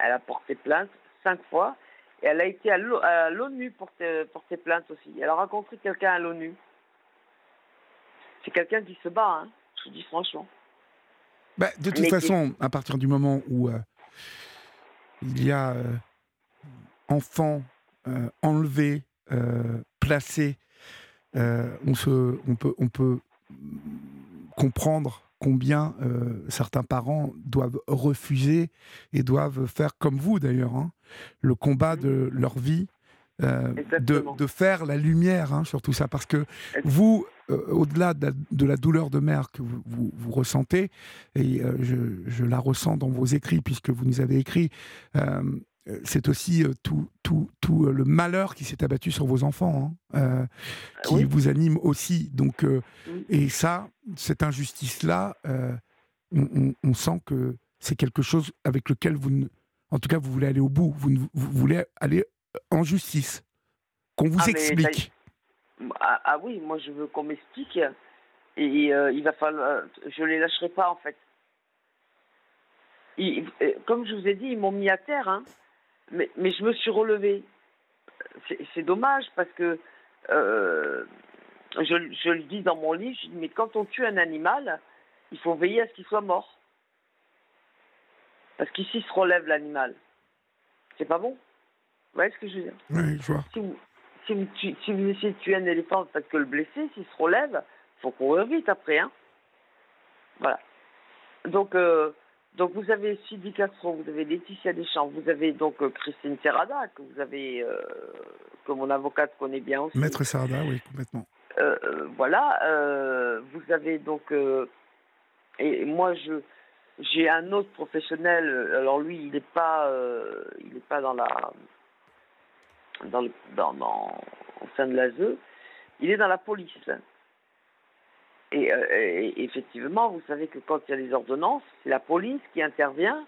[0.00, 0.88] elle a porté plainte
[1.22, 1.76] cinq fois
[2.22, 5.14] et elle a été à l'O- à l'ONU porter, porter plainte aussi.
[5.20, 6.54] Elle a rencontré quelqu'un à l'ONU.
[8.44, 9.48] C'est quelqu'un qui se bat, hein,
[9.78, 10.46] je vous dis franchement.
[11.58, 13.78] Bah, de toute Mais- façon, à partir du moment où euh,
[15.22, 15.82] il y a euh,
[17.08, 17.62] enfants
[18.08, 20.58] euh, enlevés, euh, placés,
[21.36, 23.18] euh, on, se, on peut, on peut
[24.56, 25.94] comprendre combien
[26.48, 28.70] certains parents doivent refuser
[29.12, 30.90] et doivent faire comme vous d'ailleurs, hein,
[31.42, 32.86] le combat de leur vie.
[33.42, 36.44] euh, de, faire la lumière hein, sur tout ça parce que
[36.84, 40.88] vous, euh, au-delà de, la- de la douleur de mère que vous, vous- vous ressentez,
[41.34, 41.96] et euh, je,
[42.28, 44.70] je la ressens dans vos écrits, puisque vous nous avez écrit,
[46.04, 49.94] c'est aussi euh, tout, tout, tout euh, le malheur qui s'est abattu sur vos enfants,
[50.14, 50.46] hein, euh,
[51.04, 51.24] qui Oui.
[51.24, 52.30] vous anime aussi.
[52.30, 53.26] Donc, euh, Oui.
[53.28, 55.72] et ça, cette injustice-là, euh,
[56.32, 59.48] on, on- on sent que c'est quelque chose avec lequel vous, ne-
[59.90, 60.94] en tout cas, vous voulez aller au bout.
[60.96, 62.24] Vous, ne- vous voulez aller
[62.70, 63.44] en justice,
[64.16, 65.12] qu'on vous Ah, explique.
[66.00, 67.78] Ah, ah oui, moi je veux qu'on m'explique
[68.56, 69.82] et euh, il va falloir,
[70.16, 71.16] je les lâcherai pas en fait.
[73.18, 75.42] Ils- euh, comme je vous ai dit, ils m'ont mis à terre, hein,
[76.14, 77.42] mais, mais je me suis relevé.
[78.74, 79.78] C'est dommage parce que
[80.30, 81.04] euh,
[81.76, 81.82] je,
[82.24, 84.80] je le dis dans mon livre, je dis, mais quand on tue un animal,
[85.32, 86.58] il faut veiller à ce qu'il soit mort.
[88.56, 89.94] Parce qu'ici se relève l'animal.
[90.96, 91.30] C'est pas bon?
[91.30, 91.38] Vous
[92.14, 92.74] voyez ce que je veux dire?
[92.90, 93.44] Oui, je vois.
[93.52, 93.76] si vous,
[94.26, 97.16] si vous, si vous essayez de tuer un éléphant, parce que le blessé, s'il se
[97.18, 97.62] relève,
[97.98, 98.98] il faut courir vite après.
[98.98, 99.10] Hein.
[100.38, 100.60] Voilà.
[101.46, 102.12] Donc, euh,
[102.56, 106.88] donc vous avez Sylvie Castro, vous avez Laetitia Deschamps, vous avez donc euh, Christine Serrada,
[106.94, 107.80] que vous avez, euh,
[108.64, 109.98] que mon avocate connaît bien aussi.
[109.98, 111.26] Maître Sarda, oui, complètement.
[111.58, 112.60] Euh, euh, voilà.
[112.64, 114.32] euh, vous avez donc.
[115.58, 116.40] et moi, je.
[117.00, 118.70] J'ai un autre professionnel.
[118.72, 119.90] Alors lui, il n'est pas,
[120.60, 121.26] il n'est pas dans la,
[123.06, 124.16] dans, le, dans, dans-
[124.60, 125.36] au sein de l'ASE.
[125.98, 126.70] Il est dans la police.
[128.54, 131.98] Et, euh, et effectivement, vous savez que quand il y a des ordonnances, c'est la
[131.98, 133.26] police qui intervient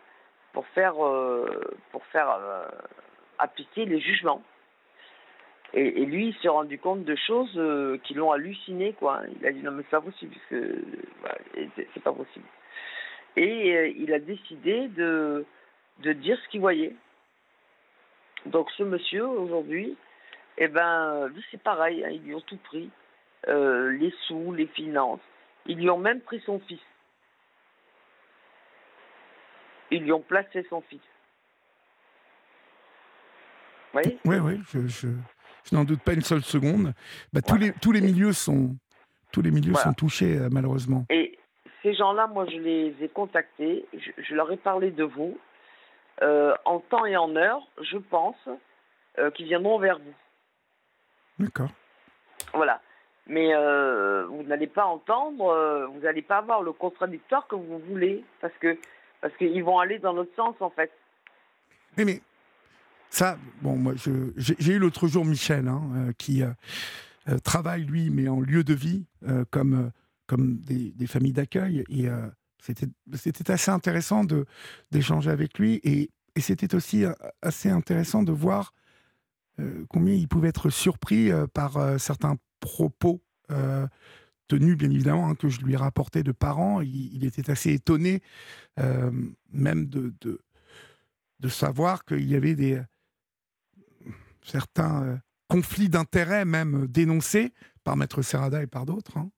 [0.52, 1.60] pour faire, euh,
[1.90, 2.68] pour faire euh,
[3.38, 4.40] appliquer les jugements.
[5.72, 7.60] Et, lui, il s'est rendu compte de choses
[8.04, 9.22] qui l'ont halluciné, quoi.
[9.40, 10.84] Il a dit non mais c'est pas possible, parce que
[11.92, 12.46] c'est pas possible.
[13.34, 15.44] Et il a décidé de
[15.98, 16.94] de dire ce qu'il voyait.
[18.46, 19.96] Donc ce monsieur aujourd'hui,
[20.56, 22.88] eh ben lui c'est pareil, hein, ils lui ont tout pris,
[23.48, 25.20] Euh, les sous, les finances.
[25.66, 26.80] Ils lui ont même pris son fils.
[29.90, 31.00] Ils lui ont placé son fils.
[33.92, 35.08] Vous voyez Oui, oui, je, je,
[35.64, 36.92] je n'en doute pas une seule seconde.
[37.32, 37.66] Bah, tous, Voilà.
[37.66, 38.76] les, tous les milieux sont,
[39.32, 39.86] tous les milieux Voilà.
[39.88, 41.06] sont touchés, euh, malheureusement.
[41.10, 41.38] Et
[41.82, 45.38] ces gens-là, moi, je les ai contactés, je, je leur ai parlé de vous.
[46.22, 48.48] Euh, en temps et en heure, je pense
[49.18, 50.14] euh, qu'ils viendront vers vous.
[51.38, 51.68] D'accord.
[52.54, 52.80] Voilà.
[53.28, 57.80] Mais euh, vous n'allez pas entendre, euh, vous n'allez pas avoir le contradictoire que vous
[57.88, 58.78] voulez, parce que
[59.20, 60.92] parce qu'ils vont aller dans notre sens, en fait.
[61.96, 62.20] Mais, mais
[63.10, 63.94] ça, bon, moi,
[64.36, 66.42] j'ai eu l'autre jour Michel, hein, euh, qui
[67.42, 69.06] travaille, lui, mais en lieu de vie,
[69.50, 69.90] comme,
[70.28, 71.82] comme des, familles d'accueil.
[71.88, 72.06] Et
[72.60, 74.44] c'était assez intéressant de-
[74.92, 75.80] d'échanger avec lui.
[75.82, 77.04] Et, et c'était aussi
[77.42, 78.74] assez intéressant de voir
[79.88, 83.86] combien il pouvait être surpris par certains propos euh,
[84.48, 86.80] tenus, bien évidemment, hein, que je lui ai rapportés de parents.
[86.82, 88.22] Il, il était assez étonné,
[88.78, 89.10] euh,
[89.50, 90.40] même de, de,
[91.40, 92.82] de savoir qu'il y avait des
[94.42, 95.16] certains euh,
[95.48, 97.52] conflits d'intérêts, même dénoncés
[97.84, 99.30] par Maître Serrada et par d'autres, hein,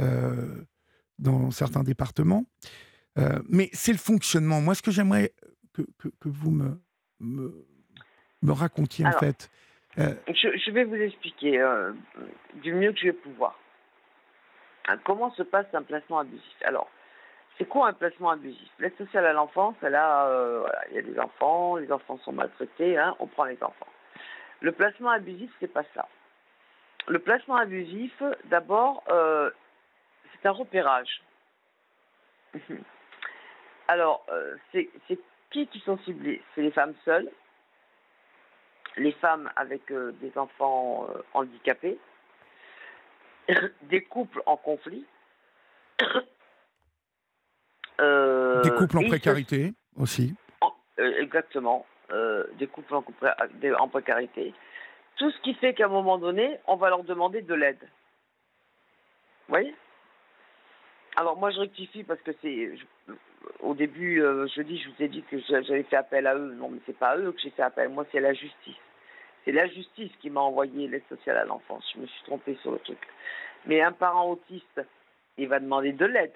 [0.00, 0.64] euh,
[1.18, 2.44] dans certains départements.
[3.18, 4.60] Euh, mais c'est le fonctionnement.
[4.60, 5.34] Moi, ce que j'aimerais
[5.72, 6.80] que, que, que vous me,
[7.18, 7.66] me,
[8.42, 9.50] me racontiez, en fait,
[10.00, 11.92] euh, Je, vais vous expliquer euh,
[12.54, 13.58] du mieux que je vais pouvoir.
[14.88, 16.56] Hein, Comment se passe un placement abusif?
[16.62, 16.90] Alors,
[17.58, 18.68] c'est quoi un placement abusif?
[18.78, 22.32] L'aide sociale à l'enfance, elle a, euh, il y a des enfants, les enfants sont
[22.32, 23.88] maltraités, hein, on prend les enfants.
[24.60, 26.08] Le placement abusif, c'est pas ça.
[27.08, 31.22] Le placement abusif, d'abord, c'est un repérage.
[33.88, 34.24] Alors,
[34.70, 34.90] c'est
[35.50, 36.42] qui qui sont ciblés?
[36.54, 37.30] C'est les femmes seules,
[38.96, 41.98] les femmes avec euh, des enfants handicapés,
[43.82, 45.04] des couples en conflit.
[47.98, 50.34] des couples en précarité aussi.
[50.96, 51.86] exactement.
[52.58, 53.04] des couples en,
[53.78, 54.54] en précarité
[55.20, 57.78] tout ce qui fait qu'à un moment donné, on va leur demander de l'aide.
[57.82, 59.74] Vous voyez?
[61.14, 62.72] Alors moi, je rectifie parce que c'est.
[63.60, 66.54] Au début, euh, je dis, je vous ai dit que j'avais fait appel à eux.
[66.54, 67.88] Non, mais c'est pas à eux que j'ai fait appel.
[67.88, 68.76] Moi, c'est la justice.
[69.44, 71.84] C'est la justice qui m'a envoyé l'aide sociale à l'enfance.
[71.94, 72.98] Je me suis trompée sur le truc.
[73.66, 74.80] Mais un parent autiste,
[75.38, 76.34] il va demander de l'aide.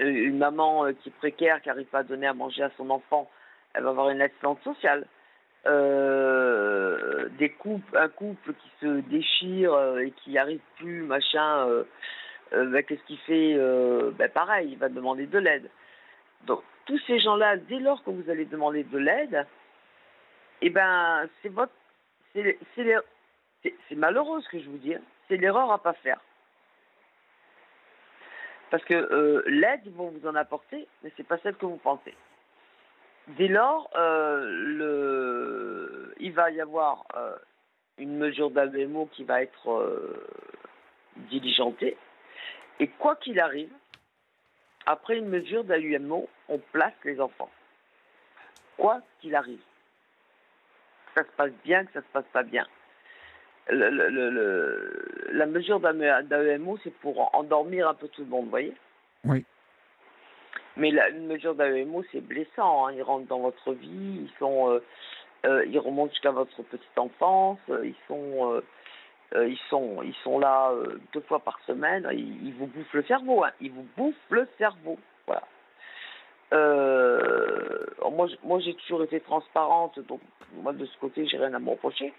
[0.00, 2.70] Euh, une maman euh, qui est précaire, qui n'arrive pas à donner à manger à
[2.76, 3.30] son enfant,
[3.74, 5.06] elle va avoir une assistante sociale.
[7.38, 11.84] Des couples, un couple qui se déchire et qui arrive plus, machin,
[12.52, 13.54] ben, qu'est-ce qu'il fait
[14.12, 15.70] ben, Pareil, il va demander de l'aide.
[16.46, 19.46] Donc, tous ces gens-là, dès lors que vous allez demander de l'aide,
[20.62, 21.72] eh ben, c'est votre.
[22.32, 25.00] C'est malheureux ce que je vous dis, hein.
[25.26, 26.20] c'est l'erreur à pas faire.
[28.70, 32.14] Parce que l'aide, ils vont vous en apporter, mais c'est pas celle que vous pensez.
[33.36, 34.94] Dès lors, euh,
[36.18, 37.36] il va y avoir euh,
[37.98, 40.26] une mesure d'ABMO qui va être euh,
[41.30, 41.98] diligentée.
[42.80, 43.72] Et quoi qu'il arrive,
[44.86, 47.50] après une mesure d'AUMO, on place les enfants.
[48.76, 49.60] Quoi qu'il arrive.
[51.14, 52.66] Que ça se passe bien, que ça se passe pas bien.
[53.70, 58.74] la mesure d'AEMO, c'est pour endormir un peu tout le monde, vous voyez?
[59.24, 59.44] Oui.
[60.76, 62.86] Mais la, une mesure d'AEMO, c'est blessant.
[62.86, 62.92] Hein.
[62.92, 64.82] Ils rentrent dans votre vie, ils sont, euh,
[65.44, 68.62] euh, ils remontent jusqu'à votre petite enfance, ils sont,
[69.34, 70.72] euh, ils sont, ils sont là
[71.12, 72.08] deux fois par semaine.
[72.12, 73.44] Ils, vous bouffent le cerveau.
[73.44, 73.50] Hein.
[73.60, 74.98] Ils vous bouffent le cerveau.
[75.26, 75.42] Voilà.
[78.10, 80.20] moi, moi, j'ai toujours été transparente, donc
[80.54, 82.12] moi de ce côté, j'ai rien à me reprocher.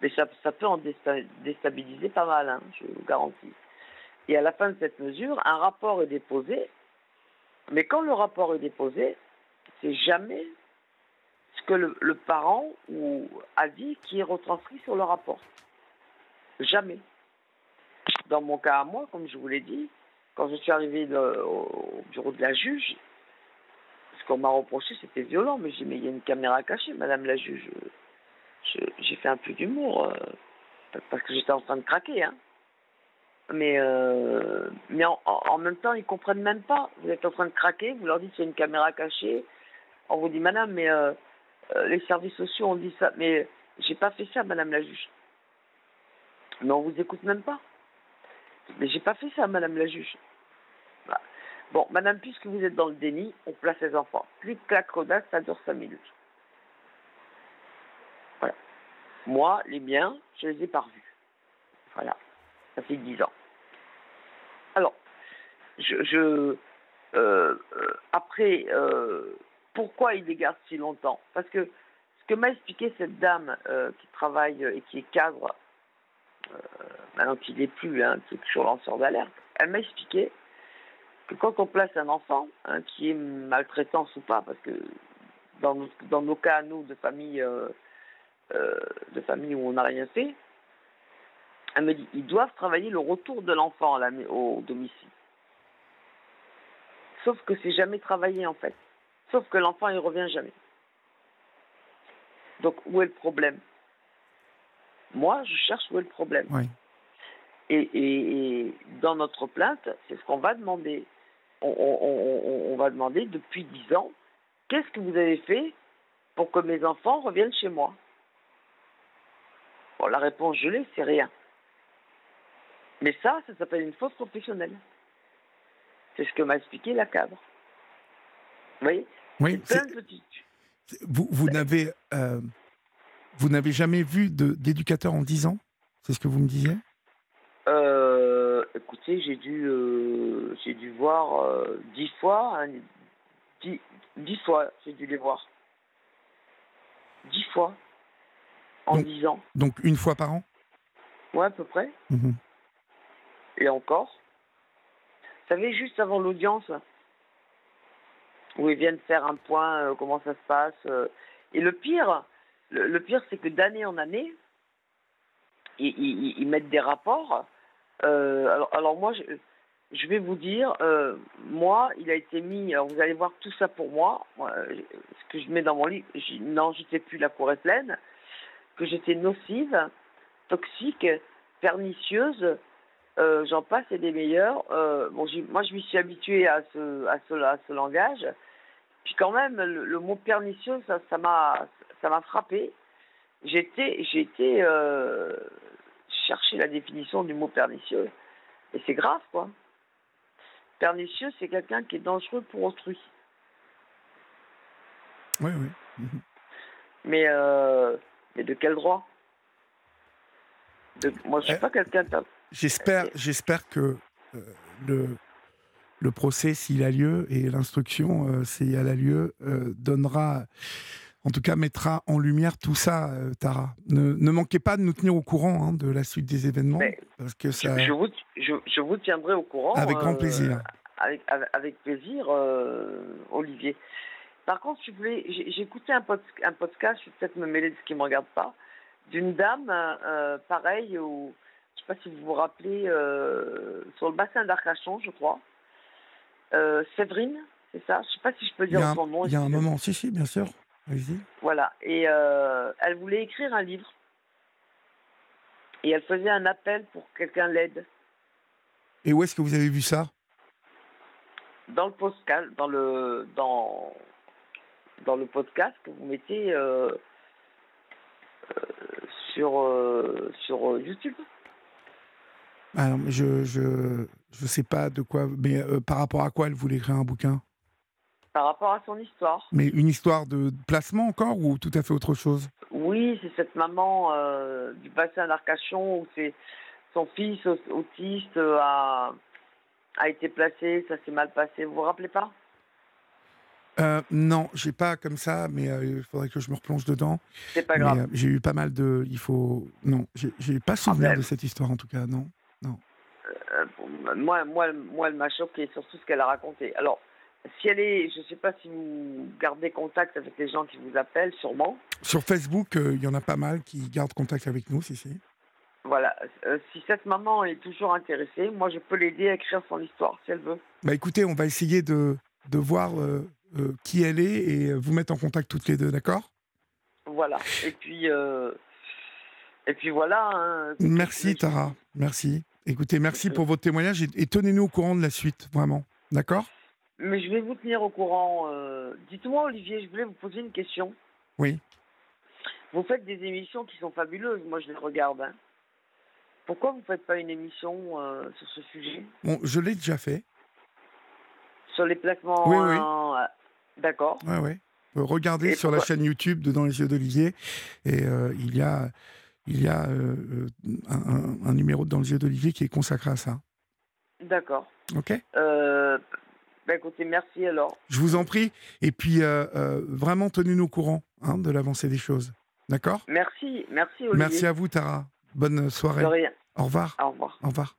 [0.00, 3.52] Mais ça, ça peut en déstabiliser pas mal, hein, je vous garantis.
[4.28, 6.68] Et à la fin de cette mesure, un rapport est déposé
[7.70, 9.16] mais quand le rapport est déposé,
[9.80, 10.44] c'est jamais
[11.56, 15.38] ce que le, parent ou a dit qui est retranscrit sur le rapport.
[16.60, 16.98] Jamais.
[18.28, 19.88] Dans mon cas à moi, comme je vous l'ai dit,
[20.34, 22.96] quand je suis arrivé au bureau de la juge,
[24.20, 25.58] ce qu'on m'a reproché, c'était violent.
[25.58, 27.70] Mais j'ai dit, mais il y a une caméra cachée, madame la juge.
[28.98, 32.24] J'ai fait un peu d'humour, euh, parce que j'étais en train de craquer.
[32.24, 32.34] Hein.
[33.52, 36.90] Mais, euh, mais en, même temps, ils comprennent même pas.
[37.02, 39.44] Vous êtes en train de craquer, vous leur dites c'est une caméra cachée.
[40.08, 41.12] On vous dit, madame, mais euh,
[41.76, 43.12] euh, les services sociaux ont dit ça.
[43.16, 43.46] Mais
[43.80, 45.08] j'ai pas fait ça, madame la juge.
[46.60, 47.60] Mais on vous écoute même pas.
[48.78, 50.16] Mais j'ai pas fait ça, madame la juge.
[51.06, 51.20] Bah.
[51.72, 54.26] Bon, madame, puisque vous êtes dans le déni, on place les enfants.
[54.40, 56.12] Clic, clac, rodasse, ça dure 5 minutes.
[58.40, 58.54] Voilà.
[59.26, 61.14] Moi, les miens, je les ai pas revus.
[61.94, 62.16] Voilà
[62.74, 63.32] ça fait dix ans.
[64.74, 64.94] Alors,
[65.78, 66.56] je, euh,
[67.14, 67.58] euh,
[68.12, 69.36] après, euh,
[69.74, 71.20] pourquoi il les garde si longtemps?
[71.32, 71.64] Parce que
[72.20, 73.56] ce que m'a expliqué cette dame
[73.98, 75.54] qui travaille et qui est cadre,
[77.16, 80.30] maintenant qu'il n'est plus, hein, toujours lanceur d'alerte, elle m'a expliqué
[81.28, 84.72] que quand on place un enfant, hein, qui est maltraitance ou pas, parce que
[85.60, 87.44] dans nos, dans nos cas, nous, de famille,
[88.50, 90.34] de famille où on n'a rien fait,
[91.76, 95.08] elle me dit, ils doivent travailler le retour de l'enfant au domicile.
[97.24, 98.74] Sauf que c'est jamais travaillé en fait.
[99.30, 100.52] Sauf que l'enfant, il revient jamais.
[102.60, 103.58] Donc, où est le problème?
[105.14, 106.46] Moi, je cherche où est le problème.
[107.70, 111.04] Et, dans notre plainte, c'est ce qu'on va demander.
[111.62, 114.10] On, va demander depuis dix ans,
[114.68, 115.72] qu'est-ce que vous avez fait
[116.34, 117.94] pour que mes enfants reviennent chez moi?
[119.98, 121.30] Bon, la réponse, je l'ai, c'est rien.
[123.00, 124.76] Mais ça, ça s'appelle une faute professionnelle.
[126.16, 127.36] C'est ce que m'a expliqué la cadre.
[128.80, 129.06] Vous voyez?
[129.40, 129.62] Oui.
[131.02, 132.40] Vous, vous n'avez euh,
[133.38, 135.58] vous n'avez jamais vu d'éducateur en 10 ans?
[136.02, 136.76] C'est ce que vous me disiez?
[137.68, 142.58] Euh, Écoutez, j'ai dû euh, j'ai dû voir 10 fois,
[143.62, 143.80] 10,
[144.16, 145.46] hein, fois, j'ai dû les voir.
[147.30, 147.74] 10 fois
[148.86, 149.40] en 10 ans.
[149.54, 150.42] Donc une fois par an?
[151.32, 151.90] Ouais, à peu près.
[152.10, 152.34] Mhm
[153.58, 154.10] et encore.
[155.42, 156.70] Vous savez, juste avant l'audience,
[158.58, 160.74] où ils viennent faire un point, euh, comment ça se passe.
[160.86, 161.08] Euh,
[161.52, 162.24] et le pire,
[162.74, 164.34] le, pire, c'est que d'année en année,
[165.78, 167.46] ils, mettent des rapports.
[168.04, 169.12] Euh, alors, moi,
[169.92, 172.74] je, vais vous dire, euh, moi, il a été mis.
[172.74, 174.26] Vous allez voir tout ça pour moi.
[174.38, 176.06] ce que je mets dans mon livre,
[176.40, 177.96] non, j'étais plus la cour est pleine,
[178.76, 179.88] que j'étais nocive,
[180.48, 181.06] toxique,
[181.60, 182.56] pernicieuse.
[183.18, 184.64] euh, J'en passe et des meilleurs.
[185.12, 188.26] Moi, je m'y suis habituée à ce, langage.
[189.04, 191.68] Puis quand même, le, le mot pernicieux, ça, ça m'a,
[192.04, 192.70] ça m'a frappé.
[193.44, 195.34] J'étais, j'ai été euh,
[196.26, 198.10] chercher la définition du mot pernicieux,
[198.74, 199.48] et c'est grave, quoi.
[200.78, 202.98] Pernicieux, c'est quelqu'un qui est dangereux pour autrui.
[205.40, 206.06] Oui, oui.
[207.06, 207.96] Mais, euh,
[208.36, 209.08] mais de quel droit?
[211.00, 211.60] De- Moi, je suis Eh.
[211.60, 212.04] pas quelqu'un.
[212.04, 213.96] de- J'espère, j'espère que
[214.34, 214.40] euh,
[214.86, 215.16] le,
[216.00, 220.44] le procès, s'il a lieu, et l'instruction, euh, s'il a lieu, euh, donnera,
[221.24, 223.74] en tout cas, mettra en lumière tout ça, euh, Tara.
[223.88, 226.78] Ne, ne manquez pas de nous tenir au courant hein, de la suite des événements,
[226.78, 229.72] Mais parce que Je, ça, je vous, je, je vous tiendrai au courant.
[229.74, 230.60] avec grand euh, plaisir.
[230.98, 231.22] Avec,
[231.82, 233.76] plaisir, euh, Olivier.
[234.46, 237.46] Par contre, je voulais, j'ai j'ai écouté un, pod- un podcast, je vais peut-être me
[237.46, 238.54] mêler de ce qui ne me regarde pas,
[239.10, 239.66] d'une dame,
[240.48, 241.32] pareil, au,
[241.76, 242.82] je ne sais pas si vous vous rappelez,
[243.98, 245.38] sur le bassin d'Arcachon, je crois.
[246.52, 247.36] Euh, Séverine,
[247.72, 248.00] c'est ça?
[248.02, 249.24] Je ne sais pas si je peux dire un, son nom.
[249.26, 250.46] il y a un moment, si, si, bien sûr.
[251.42, 251.72] Voilà.
[251.82, 253.92] Et euh, elle voulait écrire un livre.
[255.82, 257.84] Et elle faisait un appel pour que quelqu'un l'aide.
[259.04, 260.06] Et où est-ce que vous avez vu ça?
[261.68, 263.94] Dans le podcast, dans le dans
[265.04, 266.90] dans le podcast que vous mettez euh,
[268.56, 269.52] euh, sur
[270.46, 271.14] sur YouTube.
[272.74, 276.76] Mais Je je je sais pas de quoi, mais par rapport à quoi elle voulait
[276.76, 277.42] écrire un bouquin?
[278.34, 279.46] Par rapport à son histoire.
[279.52, 282.50] Mais une histoire de placement encore ou tout à fait autre chose?
[282.72, 286.34] Oui, c'est cette maman euh, du bassin d'Arcachon où c'est
[286.92, 289.12] son fils au- autiste euh, a
[289.98, 291.64] a été placé, ça s'est mal passé.
[291.64, 292.28] Vous vous rappelez pas?
[293.78, 297.20] Euh, non, j'ai pas comme ça, mais euh, il faudrait que je me replonge dedans.
[297.52, 297.98] C'est pas grave.
[298.00, 299.04] euh, j'ai eu pas mal de.
[299.08, 299.68] Il faut.
[299.84, 302.26] Non, j'ai pas souvenir de cette histoire en tout cas, non.
[302.66, 306.74] Euh, pour- moi, moi, moi, elle m'a choqué sur tout ce qu'elle a raconté.
[306.76, 306.98] Alors,
[307.60, 310.78] si elle est, je ne sais pas si vous gardez contact avec les gens qui
[310.78, 311.78] vous appellent, sûrement.
[312.02, 314.96] Sur Facebook, euh, il y en a pas mal qui gardent contact avec nous, si,
[314.96, 315.18] si.
[315.84, 316.16] Voilà.
[316.46, 320.18] Euh, si cette maman est toujours intéressée, moi, je peux l'aider à écrire son histoire,
[320.24, 320.58] si elle veut.
[320.82, 322.16] Bah écoutez, on va essayer de,
[322.48, 323.28] de voir euh,
[323.84, 326.30] qui elle est et vous mettre en contact toutes les deux, d'accord?
[327.06, 327.38] Voilà.
[327.66, 330.30] Et puis, et puis voilà.
[330.34, 330.74] hein.
[330.80, 332.42] Merci Tara, merci.
[332.66, 335.84] Écoutez, merci pour votre témoignage et, et tenez-nous au courant de la suite, vraiment.
[336.10, 336.46] D'accord?
[336.98, 338.48] Mais je vais vous tenir au courant.
[338.52, 338.94] euh.
[339.10, 340.94] Dites-moi, Olivier, je voulais vous poser une question.
[341.38, 341.58] Oui.
[342.72, 344.42] Vous faites des émissions qui sont fabuleuses.
[344.48, 345.20] Moi, je les regarde.
[345.20, 345.32] hein.
[346.46, 349.02] Pourquoi vous ne faites pas une émission euh, sur ce sujet?
[349.22, 350.22] Bon, je l'ai déjà fait.
[351.74, 352.48] Sur les placements.
[352.48, 352.76] Oui, oui.
[352.78, 353.24] en- euh,
[353.78, 354.18] D'accord.
[354.26, 354.60] Ouais.
[354.96, 357.34] Euh, regardez Et sur la chaîne YouTube de Dans les yeux d'Olivier
[357.84, 358.90] et euh, il y a,
[359.48, 360.46] il y a euh,
[360.88, 363.40] un, un- un numéro de Dans les yeux d'Olivier qui est consacré à ça.
[364.20, 364.70] D'accord.
[364.94, 365.12] Ok?
[365.36, 365.98] Euh,
[366.66, 367.76] bah écoutez, merci alors.
[367.88, 368.52] Je vous en prie.
[368.82, 372.32] Et puis, euh, euh, vraiment, tenez-nous au courant hein, de l'avancée des choses.
[372.68, 373.04] D'accord?
[373.08, 374.18] Merci, merci Olivier.
[374.18, 375.06] Merci à vous, Tara.
[375.34, 376.04] Bonne De soirée.
[376.06, 376.30] rien.
[376.56, 376.96] Au revoir.
[377.02, 377.38] Au revoir.
[377.42, 377.76] Au revoir.